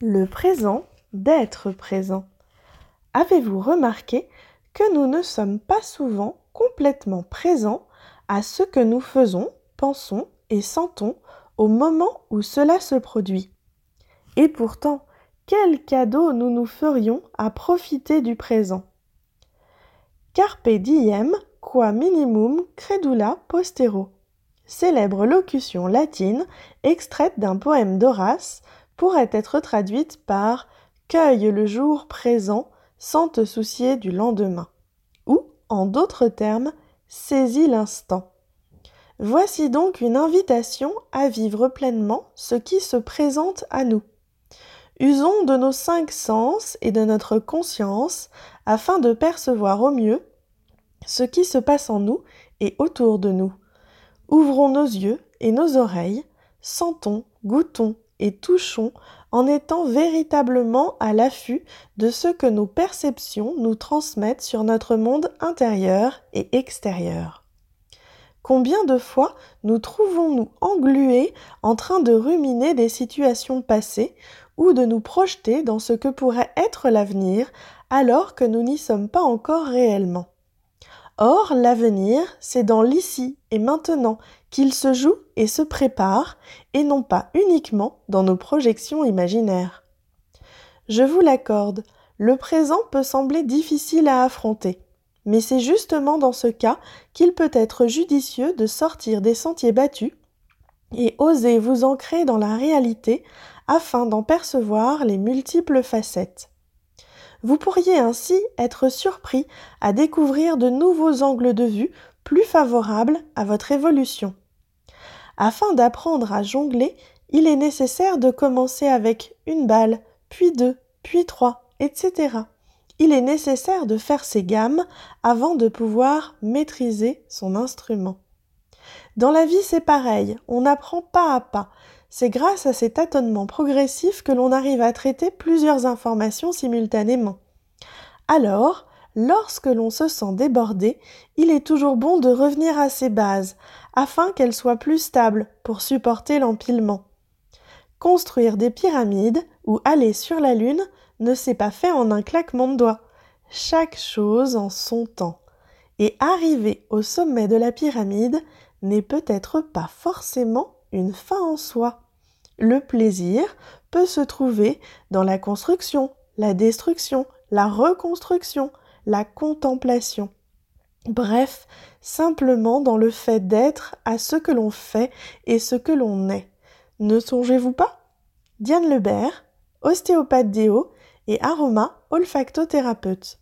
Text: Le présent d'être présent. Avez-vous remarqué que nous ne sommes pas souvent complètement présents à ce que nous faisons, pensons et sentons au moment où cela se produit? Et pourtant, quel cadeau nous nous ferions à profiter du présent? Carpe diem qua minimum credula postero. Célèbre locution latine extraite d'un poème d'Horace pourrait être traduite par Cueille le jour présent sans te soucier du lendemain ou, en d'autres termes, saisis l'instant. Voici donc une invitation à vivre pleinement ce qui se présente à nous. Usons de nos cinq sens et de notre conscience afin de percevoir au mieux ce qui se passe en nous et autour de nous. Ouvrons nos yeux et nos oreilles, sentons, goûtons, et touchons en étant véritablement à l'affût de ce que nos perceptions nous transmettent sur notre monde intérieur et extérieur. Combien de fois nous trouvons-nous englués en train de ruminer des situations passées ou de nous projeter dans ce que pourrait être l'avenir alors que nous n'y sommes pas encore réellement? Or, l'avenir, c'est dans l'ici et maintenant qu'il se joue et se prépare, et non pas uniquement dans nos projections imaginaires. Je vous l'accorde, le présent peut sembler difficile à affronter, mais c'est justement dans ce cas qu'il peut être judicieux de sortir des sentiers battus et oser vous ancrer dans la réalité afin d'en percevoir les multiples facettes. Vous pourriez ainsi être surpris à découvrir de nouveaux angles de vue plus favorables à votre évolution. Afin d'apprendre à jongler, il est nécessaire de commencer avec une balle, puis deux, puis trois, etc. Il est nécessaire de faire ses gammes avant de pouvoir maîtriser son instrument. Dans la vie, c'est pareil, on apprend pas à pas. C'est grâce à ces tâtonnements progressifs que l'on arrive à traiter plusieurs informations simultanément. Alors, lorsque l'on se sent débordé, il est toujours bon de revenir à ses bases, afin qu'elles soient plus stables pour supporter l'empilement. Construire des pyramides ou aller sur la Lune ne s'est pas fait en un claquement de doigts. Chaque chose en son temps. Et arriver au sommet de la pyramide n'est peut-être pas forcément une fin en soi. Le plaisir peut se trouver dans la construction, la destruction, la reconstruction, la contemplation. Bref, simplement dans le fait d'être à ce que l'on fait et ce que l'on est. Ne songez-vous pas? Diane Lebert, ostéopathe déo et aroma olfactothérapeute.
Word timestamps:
Le 0.00 0.26
présent 0.26 0.84
d'être 1.12 1.72
présent. 1.72 2.24
Avez-vous 3.14 3.58
remarqué 3.58 4.28
que 4.72 4.94
nous 4.94 5.08
ne 5.08 5.22
sommes 5.22 5.58
pas 5.58 5.82
souvent 5.82 6.36
complètement 6.52 7.24
présents 7.24 7.84
à 8.28 8.42
ce 8.42 8.62
que 8.62 8.78
nous 8.78 9.00
faisons, 9.00 9.50
pensons 9.76 10.28
et 10.50 10.62
sentons 10.62 11.16
au 11.56 11.66
moment 11.66 12.20
où 12.30 12.42
cela 12.42 12.78
se 12.78 12.94
produit? 12.94 13.50
Et 14.36 14.46
pourtant, 14.46 15.04
quel 15.46 15.84
cadeau 15.84 16.32
nous 16.32 16.50
nous 16.50 16.66
ferions 16.66 17.20
à 17.36 17.50
profiter 17.50 18.20
du 18.20 18.36
présent? 18.36 18.84
Carpe 20.32 20.68
diem 20.68 21.34
qua 21.60 21.90
minimum 21.90 22.62
credula 22.76 23.38
postero. 23.48 24.10
Célèbre 24.64 25.26
locution 25.26 25.88
latine 25.88 26.46
extraite 26.84 27.40
d'un 27.40 27.56
poème 27.56 27.98
d'Horace 27.98 28.62
pourrait 28.98 29.30
être 29.32 29.60
traduite 29.60 30.18
par 30.26 30.68
Cueille 31.08 31.50
le 31.50 31.64
jour 31.64 32.06
présent 32.08 32.68
sans 32.98 33.28
te 33.28 33.46
soucier 33.46 33.96
du 33.96 34.10
lendemain 34.10 34.68
ou, 35.26 35.46
en 35.70 35.86
d'autres 35.86 36.28
termes, 36.28 36.72
saisis 37.06 37.68
l'instant. 37.68 38.32
Voici 39.20 39.70
donc 39.70 40.00
une 40.00 40.16
invitation 40.16 40.92
à 41.12 41.28
vivre 41.28 41.68
pleinement 41.68 42.28
ce 42.34 42.56
qui 42.56 42.80
se 42.80 42.96
présente 42.96 43.64
à 43.70 43.84
nous. 43.84 44.02
Usons 45.00 45.44
de 45.44 45.56
nos 45.56 45.72
cinq 45.72 46.10
sens 46.10 46.76
et 46.80 46.90
de 46.90 47.04
notre 47.04 47.38
conscience 47.38 48.30
afin 48.66 48.98
de 48.98 49.12
percevoir 49.12 49.80
au 49.80 49.92
mieux 49.92 50.26
ce 51.06 51.22
qui 51.22 51.44
se 51.44 51.58
passe 51.58 51.88
en 51.88 52.00
nous 52.00 52.24
et 52.60 52.74
autour 52.78 53.20
de 53.20 53.30
nous. 53.30 53.52
Ouvrons 54.28 54.68
nos 54.68 54.84
yeux 54.84 55.20
et 55.38 55.52
nos 55.52 55.76
oreilles, 55.76 56.24
sentons, 56.60 57.24
goûtons, 57.44 57.94
et 58.20 58.32
touchons 58.32 58.92
en 59.32 59.46
étant 59.46 59.84
véritablement 59.84 60.96
à 61.00 61.12
l'affût 61.12 61.64
de 61.96 62.10
ce 62.10 62.28
que 62.28 62.46
nos 62.46 62.66
perceptions 62.66 63.54
nous 63.58 63.74
transmettent 63.74 64.42
sur 64.42 64.64
notre 64.64 64.96
monde 64.96 65.32
intérieur 65.40 66.22
et 66.32 66.48
extérieur. 66.56 67.44
Combien 68.42 68.84
de 68.84 68.96
fois 68.96 69.34
nous 69.62 69.78
trouvons-nous 69.78 70.48
englués 70.60 71.34
en 71.62 71.76
train 71.76 72.00
de 72.00 72.12
ruminer 72.12 72.72
des 72.72 72.88
situations 72.88 73.60
passées 73.60 74.14
ou 74.56 74.72
de 74.72 74.84
nous 74.84 75.00
projeter 75.00 75.62
dans 75.62 75.78
ce 75.78 75.92
que 75.92 76.08
pourrait 76.08 76.50
être 76.56 76.88
l'avenir 76.88 77.50
alors 77.90 78.34
que 78.34 78.44
nous 78.44 78.62
n'y 78.62 78.78
sommes 78.78 79.08
pas 79.08 79.22
encore 79.22 79.66
réellement? 79.66 80.28
Or, 81.20 81.52
l'avenir, 81.52 82.22
c'est 82.38 82.62
dans 82.62 82.82
l'ici 82.82 83.36
et 83.50 83.58
maintenant 83.58 84.18
qu'il 84.50 84.72
se 84.72 84.92
joue 84.92 85.16
et 85.34 85.48
se 85.48 85.62
prépare, 85.62 86.38
et 86.74 86.84
non 86.84 87.02
pas 87.02 87.30
uniquement 87.34 87.98
dans 88.08 88.22
nos 88.22 88.36
projections 88.36 89.04
imaginaires. 89.04 89.82
Je 90.88 91.02
vous 91.02 91.20
l'accorde, 91.20 91.82
le 92.18 92.36
présent 92.36 92.78
peut 92.92 93.02
sembler 93.02 93.42
difficile 93.42 94.06
à 94.06 94.22
affronter, 94.22 94.78
mais 95.24 95.40
c'est 95.40 95.58
justement 95.58 96.18
dans 96.18 96.32
ce 96.32 96.46
cas 96.46 96.78
qu'il 97.14 97.34
peut 97.34 97.50
être 97.52 97.88
judicieux 97.88 98.54
de 98.54 98.66
sortir 98.66 99.20
des 99.20 99.34
sentiers 99.34 99.72
battus 99.72 100.12
et 100.96 101.16
oser 101.18 101.58
vous 101.58 101.82
ancrer 101.82 102.24
dans 102.24 102.38
la 102.38 102.56
réalité 102.56 103.24
afin 103.66 104.06
d'en 104.06 104.22
percevoir 104.22 105.04
les 105.04 105.18
multiples 105.18 105.82
facettes. 105.82 106.48
Vous 107.42 107.56
pourriez 107.56 107.98
ainsi 107.98 108.40
être 108.56 108.88
surpris 108.88 109.46
à 109.80 109.92
découvrir 109.92 110.56
de 110.56 110.68
nouveaux 110.68 111.22
angles 111.22 111.54
de 111.54 111.64
vue 111.64 111.90
plus 112.24 112.42
favorables 112.42 113.18
à 113.36 113.44
votre 113.44 113.72
évolution. 113.72 114.34
Afin 115.36 115.72
d'apprendre 115.74 116.32
à 116.32 116.42
jongler, 116.42 116.96
il 117.30 117.46
est 117.46 117.56
nécessaire 117.56 118.18
de 118.18 118.30
commencer 118.30 118.86
avec 118.86 119.34
une 119.46 119.66
balle, 119.66 120.00
puis 120.28 120.52
deux, 120.52 120.76
puis 121.02 121.26
trois, 121.26 121.62
etc. 121.78 122.38
Il 122.98 123.12
est 123.12 123.20
nécessaire 123.20 123.86
de 123.86 123.98
faire 123.98 124.24
ses 124.24 124.42
gammes 124.42 124.84
avant 125.22 125.54
de 125.54 125.68
pouvoir 125.68 126.34
maîtriser 126.42 127.22
son 127.28 127.54
instrument. 127.54 128.18
Dans 129.16 129.30
la 129.30 129.46
vie, 129.46 129.62
c'est 129.62 129.80
pareil, 129.80 130.36
on 130.48 130.66
apprend 130.66 131.02
pas 131.02 131.34
à 131.34 131.40
pas. 131.40 131.70
C'est 132.10 132.30
grâce 132.30 132.64
à 132.66 132.72
ces 132.72 132.90
tâtonnements 132.90 133.46
progressifs 133.46 134.22
que 134.22 134.32
l'on 134.32 134.50
arrive 134.50 134.80
à 134.80 134.92
traiter 134.92 135.30
plusieurs 135.30 135.84
informations 135.84 136.52
simultanément. 136.52 137.38
Alors, 138.28 138.86
lorsque 139.14 139.66
l'on 139.66 139.90
se 139.90 140.08
sent 140.08 140.32
débordé, 140.32 140.98
il 141.36 141.50
est 141.50 141.66
toujours 141.66 141.96
bon 141.96 142.18
de 142.18 142.30
revenir 142.30 142.78
à 142.78 142.88
ses 142.88 143.10
bases, 143.10 143.56
afin 143.94 144.32
qu'elles 144.32 144.54
soient 144.54 144.76
plus 144.76 144.98
stables 144.98 145.48
pour 145.62 145.82
supporter 145.82 146.38
l'empilement. 146.38 147.04
Construire 147.98 148.56
des 148.56 148.70
pyramides 148.70 149.44
ou 149.64 149.80
aller 149.84 150.12
sur 150.12 150.40
la 150.40 150.54
Lune 150.54 150.82
ne 151.20 151.34
s'est 151.34 151.54
pas 151.54 151.70
fait 151.70 151.90
en 151.90 152.10
un 152.10 152.22
claquement 152.22 152.68
de 152.68 152.76
doigts. 152.76 153.00
Chaque 153.50 153.98
chose 153.98 154.56
en 154.56 154.70
son 154.70 155.04
temps. 155.06 155.40
Et 155.98 156.16
arriver 156.20 156.86
au 156.90 157.02
sommet 157.02 157.48
de 157.48 157.56
la 157.56 157.72
pyramide 157.72 158.40
n'est 158.82 159.02
peut-être 159.02 159.60
pas 159.60 159.90
forcément 159.92 160.77
une 160.92 161.12
fin 161.12 161.40
en 161.40 161.56
soi. 161.56 162.00
Le 162.58 162.80
plaisir 162.80 163.42
peut 163.90 164.06
se 164.06 164.20
trouver 164.20 164.80
dans 165.10 165.22
la 165.22 165.38
construction, 165.38 166.10
la 166.36 166.54
destruction, 166.54 167.26
la 167.50 167.68
reconstruction, 167.68 168.70
la 169.06 169.24
contemplation. 169.24 170.30
Bref, 171.06 171.66
simplement 172.00 172.80
dans 172.80 172.96
le 172.96 173.10
fait 173.10 173.46
d'être 173.46 173.96
à 174.04 174.18
ce 174.18 174.36
que 174.36 174.52
l'on 174.52 174.70
fait 174.70 175.10
et 175.46 175.58
ce 175.58 175.74
que 175.74 175.92
l'on 175.92 176.28
est. 176.28 176.50
Ne 176.98 177.20
songez-vous 177.20 177.72
pas? 177.72 178.00
Diane 178.60 178.88
Lebert, 178.88 179.44
ostéopathe 179.82 180.50
déo 180.50 180.92
et 181.28 181.40
aroma 181.40 182.02
olfactothérapeute. 182.10 183.38